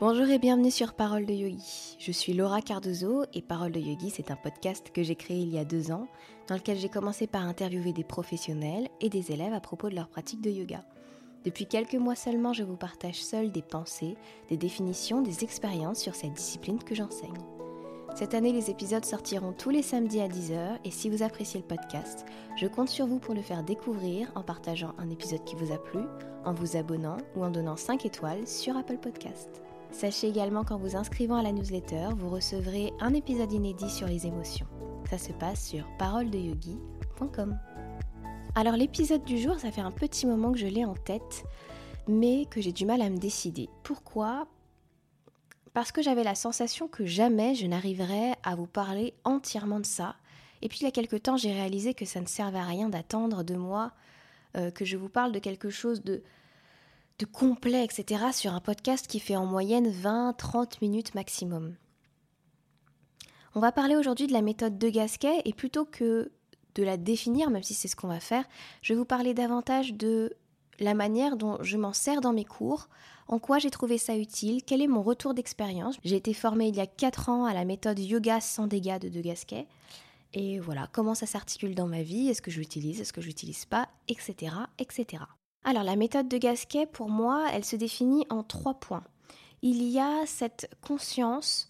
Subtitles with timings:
[0.00, 1.96] Bonjour et bienvenue sur Parole de Yogi.
[2.00, 5.54] Je suis Laura Cardozo et Parole de Yogi, c'est un podcast que j'ai créé il
[5.54, 6.08] y a deux ans,
[6.48, 10.08] dans lequel j'ai commencé par interviewer des professionnels et des élèves à propos de leur
[10.08, 10.84] pratique de yoga.
[11.44, 14.16] Depuis quelques mois seulement, je vous partage seul des pensées,
[14.48, 17.32] des définitions, des expériences sur cette discipline que j'enseigne.
[18.16, 21.66] Cette année, les épisodes sortiront tous les samedis à 10h et si vous appréciez le
[21.66, 22.26] podcast,
[22.56, 25.78] je compte sur vous pour le faire découvrir en partageant un épisode qui vous a
[25.78, 26.00] plu,
[26.44, 29.62] en vous abonnant ou en donnant 5 étoiles sur Apple Podcast.
[29.94, 34.26] Sachez également qu'en vous inscrivant à la newsletter, vous recevrez un épisode inédit sur les
[34.26, 34.66] émotions.
[35.08, 37.56] Ça se passe sur paroledeyogi.com.
[38.56, 41.44] Alors l'épisode du jour, ça fait un petit moment que je l'ai en tête,
[42.08, 43.68] mais que j'ai du mal à me décider.
[43.84, 44.48] Pourquoi?
[45.74, 50.16] Parce que j'avais la sensation que jamais je n'arriverais à vous parler entièrement de ça.
[50.60, 52.88] Et puis il y a quelque temps, j'ai réalisé que ça ne servait à rien
[52.88, 53.92] d'attendre de moi
[54.56, 56.24] euh, que je vous parle de quelque chose de
[57.18, 61.76] de complet, etc., sur un podcast qui fait en moyenne 20-30 minutes maximum.
[63.54, 66.32] On va parler aujourd'hui de la méthode de Gasquet et plutôt que
[66.74, 68.44] de la définir, même si c'est ce qu'on va faire,
[68.82, 70.36] je vais vous parler davantage de
[70.80, 72.88] la manière dont je m'en sers dans mes cours,
[73.28, 75.96] en quoi j'ai trouvé ça utile, quel est mon retour d'expérience.
[76.04, 79.08] J'ai été formée il y a 4 ans à la méthode yoga sans dégâts de
[79.08, 79.68] De Gasquet.
[80.32, 83.28] Et voilà, comment ça s'articule dans ma vie, est-ce que je l'utilise, est-ce que je
[83.28, 85.22] l'utilise pas, etc., etc.
[85.64, 89.04] Alors la méthode de Gasquet, pour moi, elle se définit en trois points.
[89.62, 91.68] Il y a cette conscience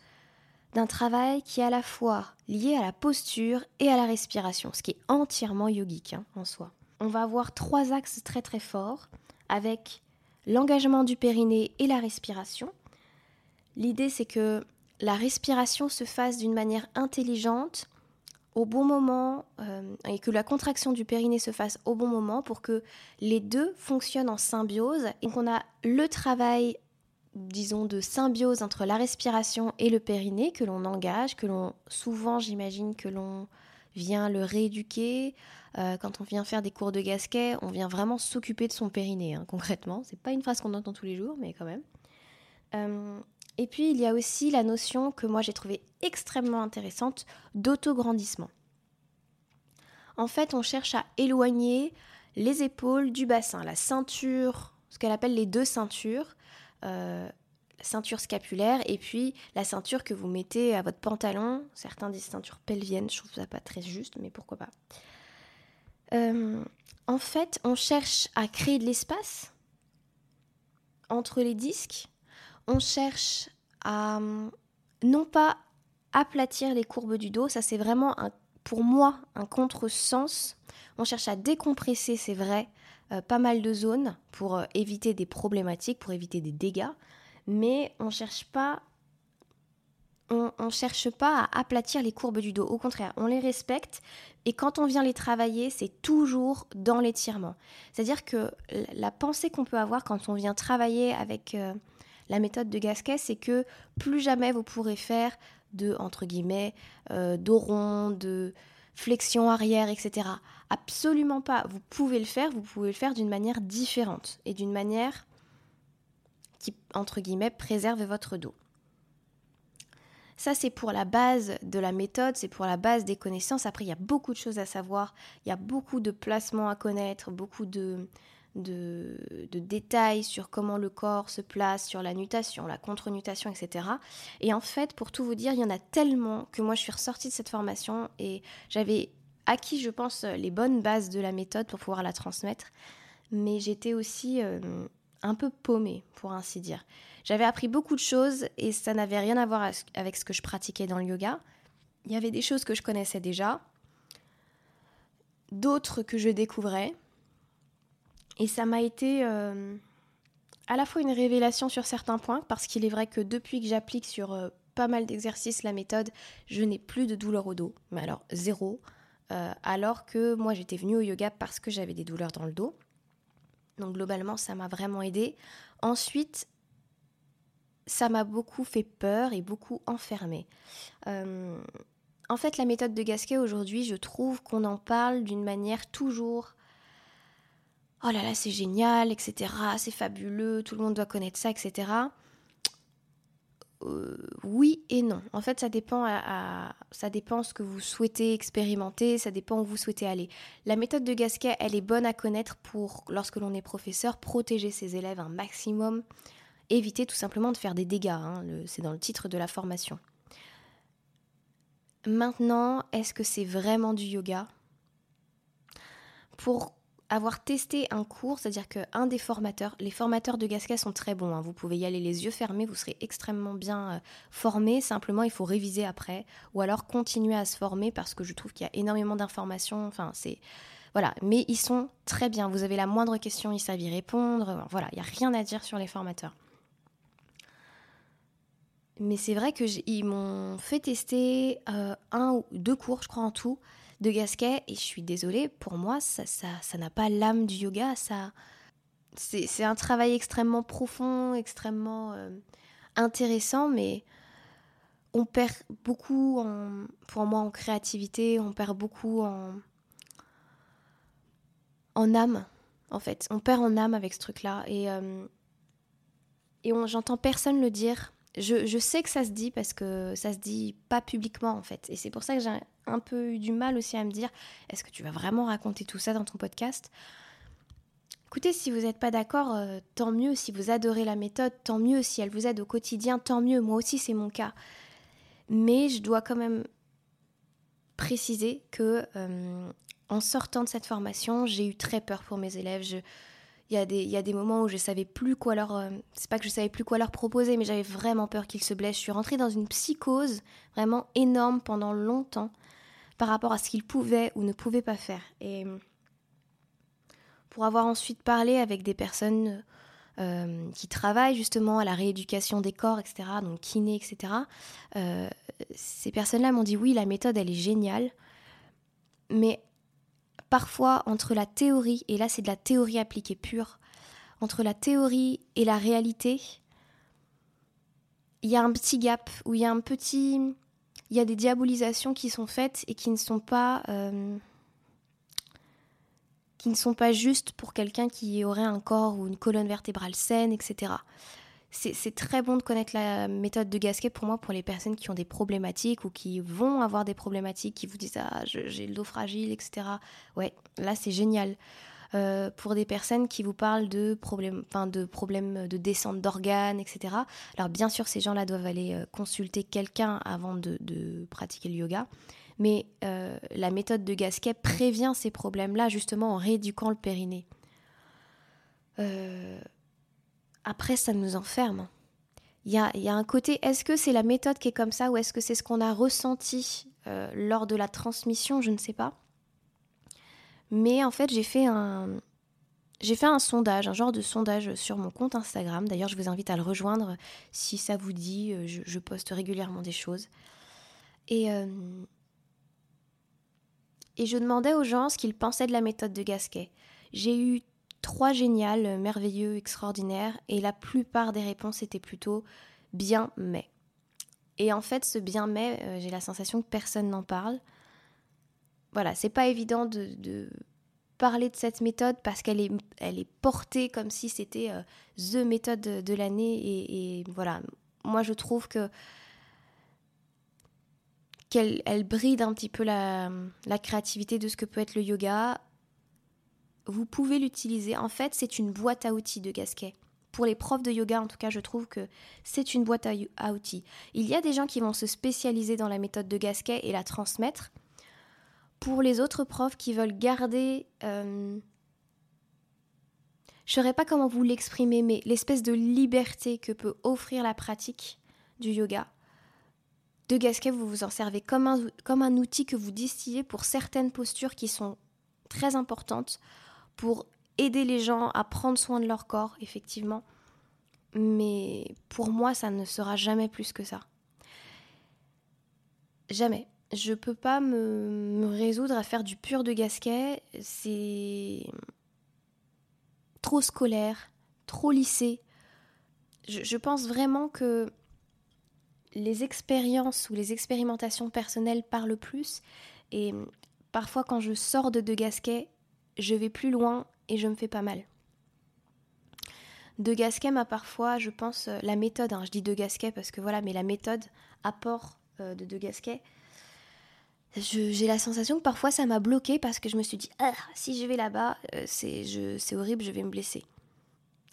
[0.75, 4.73] d'un travail qui est à la fois lié à la posture et à la respiration,
[4.73, 6.73] ce qui est entièrement yogique hein, en soi.
[6.99, 9.09] On va avoir trois axes très très forts
[9.49, 10.03] avec
[10.47, 12.73] l'engagement du périnée et la respiration.
[13.77, 14.65] L'idée c'est que
[15.01, 17.87] la respiration se fasse d'une manière intelligente
[18.55, 22.43] au bon moment euh, et que la contraction du périnée se fasse au bon moment
[22.43, 22.83] pour que
[23.21, 26.77] les deux fonctionnent en symbiose et qu'on a le travail
[27.35, 32.39] disons de symbiose entre la respiration et le périnée que l'on engage, que l'on souvent
[32.39, 33.49] j'imagine que l'on
[33.95, 35.35] vient le rééduquer.
[35.79, 38.89] Euh, quand on vient faire des cours de gasquet, on vient vraiment s'occuper de son
[38.89, 40.03] périnée, hein, concrètement.
[40.05, 41.83] C'est pas une phrase qu'on entend tous les jours, mais quand même.
[42.75, 43.19] Euh,
[43.59, 48.51] et puis il y a aussi la notion que moi j'ai trouvée extrêmement intéressante d'autograndissement.
[50.17, 51.93] En fait, on cherche à éloigner
[52.37, 56.37] les épaules du bassin, la ceinture, ce qu'elle appelle les deux ceintures,
[56.85, 57.29] euh,
[57.81, 61.65] ceinture scapulaire et puis la ceinture que vous mettez à votre pantalon.
[61.75, 64.71] Certains disent ceinture pelvienne, je trouve ça pas très juste, mais pourquoi pas.
[66.13, 66.63] Euh,
[67.07, 69.53] en fait, on cherche à créer de l'espace
[71.09, 72.09] entre les disques
[72.67, 73.49] on cherche
[73.85, 74.21] à
[75.03, 75.59] non pas
[76.13, 78.17] aplatir les courbes du dos, ça c'est vraiment
[78.63, 80.57] pour moi un contresens.
[80.97, 82.69] On cherche à décompresser, c'est vrai,
[83.13, 86.89] euh, pas mal de zones pour euh, éviter des problématiques, pour éviter des dégâts,
[87.47, 88.83] mais on cherche pas
[90.31, 92.65] on, ne cherche pas à aplatir les courbes du dos.
[92.65, 94.01] Au contraire, on les respecte
[94.47, 97.55] et quand on vient les travailler, c'est toujours dans l'étirement.
[97.93, 98.51] C'est-à-dire que
[98.95, 101.75] la pensée qu'on peut avoir quand on vient travailler avec euh,
[102.29, 103.65] la méthode de Gasquet, c'est que
[103.99, 105.33] plus jamais vous pourrez faire
[105.73, 106.75] de, entre guillemets,
[107.11, 108.55] euh, dos rond, de
[108.95, 110.29] flexion arrière, etc.
[110.71, 111.65] Absolument pas.
[111.69, 115.27] Vous pouvez le faire, vous pouvez le faire d'une manière différente et d'une manière
[116.59, 118.55] qui, entre guillemets, préserve votre dos.
[120.37, 123.67] Ça, c'est pour la base de la méthode, c'est pour la base des connaissances.
[123.67, 125.15] Après, il y a beaucoup de choses à savoir,
[125.45, 128.09] il y a beaucoup de placements à connaître, beaucoup de,
[128.55, 129.17] de,
[129.53, 133.89] détails sur comment le corps se place, sur la nutation, la contre-nutation, etc.
[134.41, 136.81] Et en fait, pour tout vous dire, il y en a tellement que moi je
[136.81, 139.11] suis ressortie de cette formation et j'avais
[139.47, 142.67] acquis, je pense, les bonnes bases de la méthode pour pouvoir la transmettre.
[143.31, 144.61] Mais j'étais aussi euh,
[145.23, 146.85] un peu paumée, pour ainsi dire.
[147.25, 150.43] J'avais appris beaucoup de choses et ça n'avait rien à voir avec ce que je
[150.43, 151.41] pratiquais dans le yoga.
[152.05, 153.61] Il y avait des choses que je connaissais déjà,
[155.51, 156.95] d'autres que je découvrais,
[158.39, 159.77] et ça m'a été euh,
[160.67, 163.67] à la fois une révélation sur certains points, parce qu'il est vrai que depuis que
[163.67, 166.11] j'applique sur euh, pas mal d'exercices la méthode,
[166.47, 168.81] je n'ai plus de douleur au dos, mais alors zéro.
[169.33, 172.53] Euh, alors que moi j'étais venue au yoga parce que j'avais des douleurs dans le
[172.53, 172.77] dos.
[173.79, 175.37] Donc globalement ça m'a vraiment aidé.
[175.81, 176.47] Ensuite,
[177.87, 180.47] ça m'a beaucoup fait peur et beaucoup enfermé.
[181.07, 186.55] en fait, la méthode de Gasquet aujourd'hui, je trouve qu'on en parle d'une manière toujours
[188.05, 191.91] oh là là, c'est génial, etc., c'est fabuleux, tout le monde doit connaître ça, etc.
[193.83, 195.23] Euh, oui et non.
[195.33, 199.77] En fait, ça dépend, à, ça ce que vous souhaitez expérimenter, ça dépend où vous
[199.77, 200.29] souhaitez aller.
[200.65, 204.71] La méthode de Gasquet, elle est bonne à connaître pour, lorsque l'on est professeur, protéger
[204.71, 206.03] ses élèves un maximum
[206.71, 208.09] éviter tout simplement de faire des dégâts.
[208.09, 209.99] Hein, c'est dans le titre de la formation.
[212.07, 214.49] Maintenant, est-ce que c'est vraiment du yoga?
[216.37, 216.74] Pour
[217.09, 221.35] avoir testé un cours, c'est-à-dire qu'un des formateurs, les formateurs de Gasquet sont très bons,
[221.35, 221.41] hein.
[221.41, 223.99] vous pouvez y aller les yeux fermés, vous serez extrêmement bien euh,
[224.31, 226.25] formé, simplement il faut réviser après,
[226.55, 229.87] ou alors continuer à se former parce que je trouve qu'il y a énormément d'informations,
[229.87, 230.39] enfin c'est...
[230.93, 234.65] Voilà, mais ils sont très bien, vous avez la moindre question, ils savent y répondre,
[234.71, 236.37] voilà, il n'y a rien à dire sur les formateurs.
[239.01, 243.33] Mais c'est vrai qu'ils m'ont fait tester euh, un ou deux cours, je crois en
[243.33, 243.59] tout,
[244.05, 244.63] de Gasquet.
[244.69, 247.97] Et je suis désolée, pour moi, ça ça, ça n'a pas l'âme du yoga.
[247.97, 248.33] Ça,
[249.17, 252.31] c'est un travail extrêmement profond, extrêmement euh,
[252.97, 254.05] intéressant, mais
[255.13, 255.55] on perd
[255.85, 258.39] beaucoup, en, pour moi, en créativité.
[258.39, 259.55] On perd beaucoup en,
[261.95, 262.45] en âme,
[262.91, 263.27] en fait.
[263.31, 264.65] On perd en âme avec ce truc-là.
[264.67, 265.27] Et, euh,
[266.63, 270.39] et j'entends personne le dire je, sais que ça se dit parce que ça se
[270.39, 271.87] dit pas publiquement en fait.
[271.89, 272.51] Et c'est pour ça que j'ai
[272.87, 274.29] un peu eu du mal aussi à me dire
[274.69, 276.91] est-ce que tu vas vraiment raconter tout ça dans ton podcast?
[278.35, 280.35] Écoutez, si vous n'êtes pas d'accord, euh, tant mieux.
[280.35, 282.03] Si vous adorez la méthode, tant mieux.
[282.03, 283.61] Si elle vous aide au quotidien, tant mieux.
[283.61, 284.55] Moi aussi, c'est mon cas.
[285.49, 286.65] Mais je dois quand même
[287.97, 289.71] préciser que euh,
[290.09, 292.83] en sortant de cette formation, j'ai eu très peur pour mes élèves.
[293.71, 295.07] Il y, a des, moments où je savais.
[295.07, 298.65] Euh, c'est pas que je savais plus quoi leur proposer, mais j'avais vraiment peur qu'ils
[298.65, 298.97] se blessent.
[298.97, 300.43] Je suis rentrée dans une psychose
[300.75, 302.51] vraiment énorme pendant longtemps
[303.25, 305.23] par rapport à ce qu'ils pouvaient ou ne pouvaient pas faire.
[305.41, 305.65] Et
[307.49, 309.65] pour avoir ensuite parlé avec des personnes
[310.19, 314.31] euh, qui travaillent justement à la rééducation des corps, etc., donc kiné, etc.,
[314.97, 315.31] euh,
[315.75, 318.11] ces personnes-là m'ont dit oui, la méthode, elle est géniale,
[319.31, 319.65] mais
[320.51, 323.79] parfois entre la théorie, et là c'est de la théorie appliquée pure,
[324.43, 326.43] entre la théorie et la réalité,
[328.43, 330.55] il y a un petit gap, où il y a un petit...
[331.15, 333.85] Il y a des diabolisations qui sont faites et qui ne sont pas...
[333.89, 334.37] Euh,
[336.59, 340.17] qui ne sont pas justes pour quelqu'un qui aurait un corps ou une colonne vertébrale
[340.17, 340.95] saine, etc
[341.75, 345.11] c'est très bon de connaître la méthode de Gasquet pour moi, pour les personnes qui
[345.11, 348.95] ont des problématiques ou qui vont avoir des problématiques, qui vous disent Ah, j'ai le
[348.95, 349.87] dos fragile, etc.
[350.37, 351.57] Ouais, là c'est génial.
[352.15, 356.79] Euh, pour des personnes qui vous parlent de problèmes, enfin de problèmes de descente d'organes,
[356.79, 357.15] etc.
[357.57, 362.07] Alors bien sûr, ces gens-là doivent aller euh, consulter quelqu'un avant de, pratiquer le yoga,
[362.59, 367.47] mais euh, la méthode de Gasquet prévient ces problèmes-là justement en rééduquant le périnée.
[370.63, 371.89] Après, ça nous enferme.
[372.65, 375.17] Il y a, un côté, est-ce que c'est la méthode qui est comme ça ou
[375.17, 376.87] est-ce que c'est ce qu'on a ressenti
[377.35, 378.61] lors de la transmission?
[378.61, 379.15] Je ne sais pas.
[380.75, 382.21] Mais en fait, j'ai fait un,
[383.01, 385.87] j'ai fait un sondage, un genre de sondage sur mon compte Instagram.
[385.87, 387.17] D'ailleurs, je vous invite à le rejoindre
[387.53, 388.53] si ça vous dit.
[388.53, 390.27] Euh, je, poste régulièrement des choses.
[391.29, 391.67] Et, euh,
[394.17, 396.73] et je demandais aux gens ce qu'ils pensaient de la méthode de Gasquet.
[397.13, 397.63] J'ai eu
[398.03, 402.43] trois géniales, merveilleux, extraordinaires, et la plupart des réponses étaient plutôt
[402.93, 403.71] bien mais.
[404.59, 407.61] Et en fait, ce bien mais, euh, j'ai la sensation que personne n'en parle.
[408.95, 410.49] Voilà, c'est pas évident de,
[411.19, 412.71] parler de cette méthode parce qu'elle est,
[413.43, 414.83] portée comme si c'était euh,
[415.17, 417.19] the méthode de, l'année.
[417.19, 417.61] Et, voilà,
[418.05, 418.89] moi je trouve que
[421.51, 423.31] qu'elle elle bride un petit peu la,
[423.67, 425.61] la créativité de ce que peut être le yoga
[426.87, 427.97] vous pouvez l'utiliser.
[427.97, 429.95] En fait, c'est une boîte à outils de Gasquet.
[430.33, 432.09] Pour les profs de yoga, en tout cas, je trouve que
[432.43, 433.85] c'est une boîte à outils.
[434.15, 436.93] Il y a des gens qui vont se spécialiser dans la méthode de Gasquet et
[436.93, 437.71] la transmettre.
[438.85, 440.87] Pour les autres profs qui veulent garder...
[441.03, 441.59] Euh,
[443.65, 447.55] je ne saurais pas comment vous l'exprimer, mais l'espèce de liberté que peut offrir la
[447.55, 448.19] pratique
[448.61, 449.07] du yoga.
[450.29, 453.65] De Gasquet, vous vous en servez comme un, comme un outil que vous distillez pour
[453.65, 454.99] certaines postures qui sont
[455.49, 456.41] très importantes
[456.97, 457.25] pour
[457.57, 460.25] aider les gens à prendre soin de leur corps, effectivement.
[461.15, 464.01] Mais pour moi, ça ne sera jamais plus que ça.
[466.29, 466.69] Jamais.
[466.95, 470.43] Je ne peux pas me, résoudre à faire du pur de gasquet.
[470.61, 471.67] C'est
[473.43, 474.31] trop scolaire,
[474.67, 475.41] trop lycée.
[476.49, 477.93] je pense vraiment que
[479.15, 482.63] les expériences ou les expérimentations personnelles parlent plus.
[483.13, 483.33] Et
[483.93, 485.69] parfois, quand je sors de De Gasquet,
[486.19, 488.03] je vais plus loin et je me fais pas mal.
[489.99, 493.31] De Gasquet m'a parfois, je pense, euh, la méthode, hein, je dis De Gasquet parce
[493.31, 494.25] que voilà, mais la méthode,
[494.65, 496.21] apport euh, de De Gasquet,
[497.57, 500.53] j'ai la sensation que parfois ça m'a bloqué parce que je me suis dit, ah,
[500.75, 503.65] si je vais là-bas, euh, c'est horrible, je vais me blesser.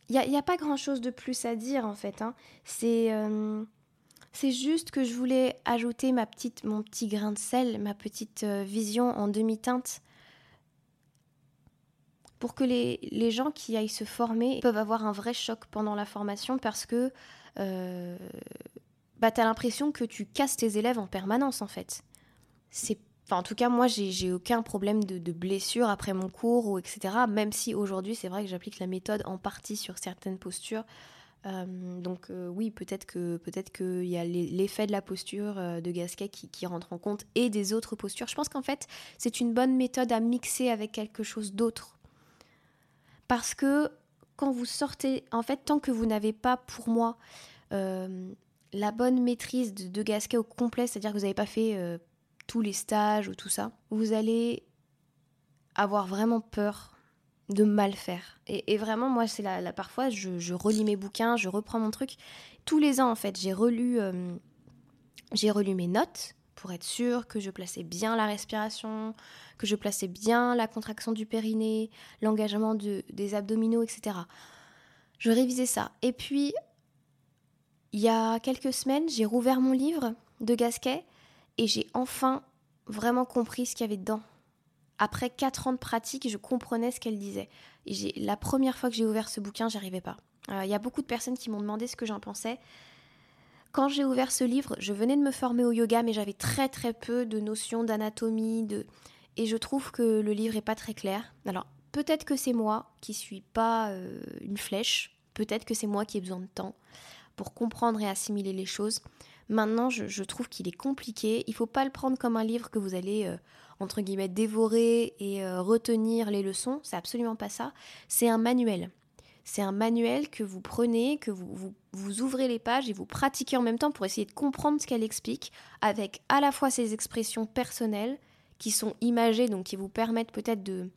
[0.09, 2.21] Il n'y a, pas grand-chose de plus à dire en fait.
[2.21, 2.35] Hein.
[2.65, 3.63] C'est euh,
[4.33, 8.43] c'est juste que je voulais ajouter ma petite, mon petit grain de sel, ma petite
[8.43, 10.01] euh, vision en demi-teinte
[12.39, 16.05] pour que les, gens qui aillent se former peuvent avoir un vrai choc pendant la
[16.05, 17.11] formation parce que
[17.55, 22.03] bah, tu as l'impression que tu casses tes élèves en permanence en fait.
[23.31, 27.15] En tout cas, moi, j'ai aucun problème de, blessure après mon cours ou etc.
[27.29, 30.83] Même si aujourd'hui, c'est vrai que j'applique la méthode en partie sur certaines postures.
[31.47, 31.65] Euh,
[31.99, 35.89] donc euh, oui, peut-être que peut-être qu'il y a l'effet de la posture euh, de
[35.89, 38.27] Gasquet qui, rentre en compte et des autres postures.
[38.27, 38.87] Je pense qu'en fait,
[39.17, 41.97] c'est une bonne méthode à mixer avec quelque chose d'autre.
[43.27, 43.89] Parce que
[44.35, 47.17] quand vous sortez, en fait, tant que vous n'avez pas, pour moi,
[47.71, 51.99] la bonne maîtrise de Gasquet au complet, c'est-à-dire que vous n'avez pas fait
[52.51, 54.63] tous les stages ou tout ça, vous allez
[55.73, 56.91] avoir vraiment peur
[57.47, 58.41] de mal faire.
[58.45, 62.17] Et, vraiment, moi, c'est la, parfois, je, relis mes bouquins, je reprends mon truc.
[62.65, 64.35] Tous les ans, en fait, j'ai relu, euh,
[65.31, 69.15] j'ai relu mes notes pour être sûr que je plaçais bien la respiration,
[69.57, 71.89] que je plaçais bien la contraction du périnée,
[72.21, 74.17] l'engagement de, des abdominaux, etc.
[75.19, 75.93] Je révisais ça.
[76.01, 76.53] Et puis,
[77.93, 81.05] il y a quelques semaines, j'ai rouvert mon livre de Gasquet
[81.61, 82.41] et j'ai enfin
[82.87, 84.21] vraiment compris ce qu'il y avait dedans.
[84.97, 87.49] Après quatre ans de pratique, je comprenais ce qu'elle disait.
[87.85, 90.17] Et la première fois que j'ai ouvert ce bouquin, j'arrivais pas.
[90.49, 92.59] Il y a beaucoup de personnes qui m'ont demandé ce que j'en pensais.
[93.71, 96.67] Quand j'ai ouvert ce livre, je venais de me former au yoga, mais j'avais très
[96.67, 98.87] très peu de notions d'anatomie, de...
[99.37, 101.35] et je trouve que le livre est pas très clair.
[101.45, 106.05] Alors peut-être que c'est moi qui suis pas euh, une flèche, peut-être que c'est moi
[106.05, 106.75] qui ai besoin de temps
[107.35, 109.01] pour comprendre et assimiler les choses.
[109.51, 111.43] Maintenant, je, trouve qu'il est compliqué.
[111.45, 113.35] Il faut pas le prendre comme un livre que vous allez, euh,
[113.81, 116.79] entre guillemets, dévorer et euh, retenir les leçons.
[116.83, 117.73] C'est absolument pas ça.
[118.07, 118.91] C'est un manuel.
[119.43, 123.57] C'est un manuel que vous prenez, que vous, vous, ouvrez les pages et vous pratiquez
[123.57, 126.93] en même temps pour essayer de comprendre ce qu'elle explique, avec à la fois ses
[126.93, 128.17] expressions personnelles
[128.57, 130.89] qui sont imagées, donc qui vous permettent peut-être de,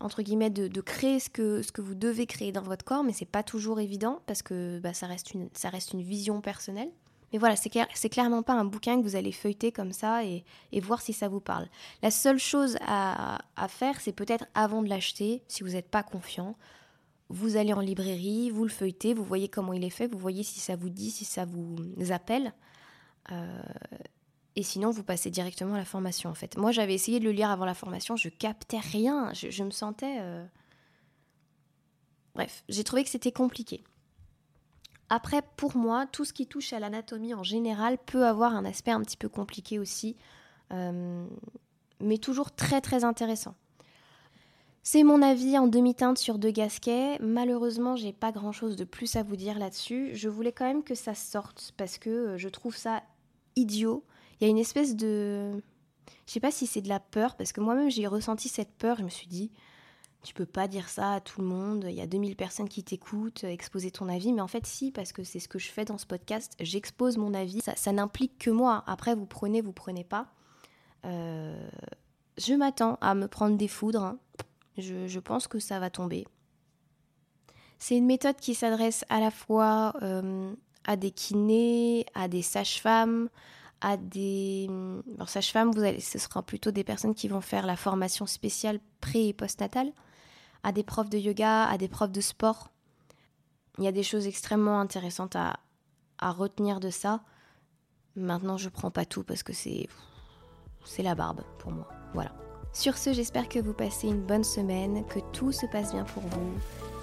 [0.00, 3.12] entre guillemets, de, créer ce que, ce que vous devez créer dans votre corps, mais
[3.12, 6.92] c'est pas toujours évident parce que bah, ça, reste une, ça reste une vision personnelle.
[7.32, 10.44] Mais voilà, c'est, clairement pas un bouquin que vous allez feuilleter comme ça et,
[10.80, 11.68] voir si ça vous parle.
[12.02, 16.56] La seule chose à, faire, c'est peut-être avant de l'acheter, si vous n'êtes pas confiant,
[17.28, 20.42] vous allez en librairie, vous le feuilletez, vous voyez comment il est fait, vous voyez
[20.42, 21.76] si ça vous dit, si ça vous
[22.10, 22.54] appelle.
[23.30, 23.62] Euh,
[24.56, 26.56] et sinon, vous passez directement à la formation, en fait.
[26.56, 30.16] Moi, j'avais essayé de le lire avant la formation, je captais rien, je, me sentais...
[30.20, 30.44] Euh,
[32.34, 33.84] bref, j'ai trouvé que c'était compliqué.
[35.10, 38.90] Après, pour moi, tout ce qui touche à l'anatomie en général peut avoir un aspect
[38.90, 40.16] un petit peu compliqué aussi,
[40.72, 41.26] euh,
[42.00, 43.54] mais toujours très très intéressant.
[44.82, 47.18] C'est mon avis en demi-teinte sur De Gasquet.
[47.20, 50.10] Malheureusement, j'ai pas grand chose de plus à vous dire là-dessus.
[50.14, 53.02] Je voulais quand même que ça sorte parce que euh, je trouve ça
[53.56, 54.04] idiot.
[54.40, 55.52] Il y a une espèce de.
[56.26, 58.96] Je sais pas si c'est de la peur, parce que moi-même j'ai ressenti cette peur.
[58.98, 59.50] Je me suis dit,
[60.22, 62.82] tu peux pas dire ça à tout le monde, il y a 2000 personnes qui
[62.82, 65.84] t'écoutent, exposer ton avis, mais en fait si, parce que c'est ce que je fais
[65.84, 70.04] dans ce podcast, j'expose mon avis, ça, n'implique que moi, après vous prenez, vous prenez
[70.04, 70.26] pas.
[71.04, 71.68] Euh,
[72.36, 74.18] je m'attends à me prendre des foudres, hein.
[74.76, 76.26] je, pense que ça va tomber.
[77.78, 80.52] C'est une méthode qui s'adresse à la fois euh,
[80.84, 83.28] à des kinés, à des sages-femmes,
[83.80, 84.68] à des
[85.26, 89.28] sages-femmes, vous allez, ce sera plutôt des personnes qui vont faire la formation spéciale pré
[89.28, 89.92] et post-natale
[90.62, 92.70] à des profs de yoga, à des profs de sport.
[93.78, 95.58] Il y a des choses extrêmement intéressantes à,
[96.20, 97.20] retenir de ça.
[98.16, 99.88] Maintenant, je prends pas tout parce que c'est
[100.84, 101.86] c'est la barbe pour moi.
[102.14, 102.32] Voilà.
[102.72, 106.22] Sur ce, j'espère que vous passez une bonne semaine, que tout se passe bien pour
[106.22, 106.52] vous,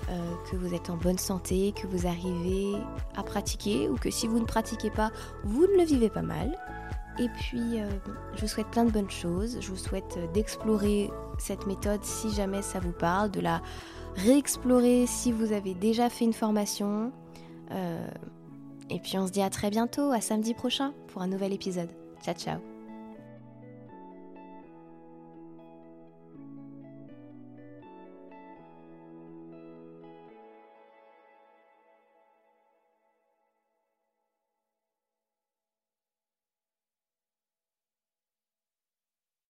[0.10, 2.74] euh, que vous êtes en bonne santé, que vous arrivez
[3.16, 5.12] à pratiquer ou que si vous ne pratiquez pas,
[5.44, 6.58] vous ne le vivez pas mal.
[7.18, 7.90] Et puis, euh,
[8.36, 9.58] je vous souhaite plein de bonnes choses.
[9.62, 13.62] Je vous souhaite euh, d'explorer cette méthode si jamais ça vous parle, de la
[14.16, 17.12] réexplorer si vous avez déjà fait une formation.
[17.72, 18.08] Euh,
[18.90, 21.90] et puis, on se dit à très bientôt, à samedi prochain, pour un nouvel épisode.
[22.24, 22.75] Ciao, ciao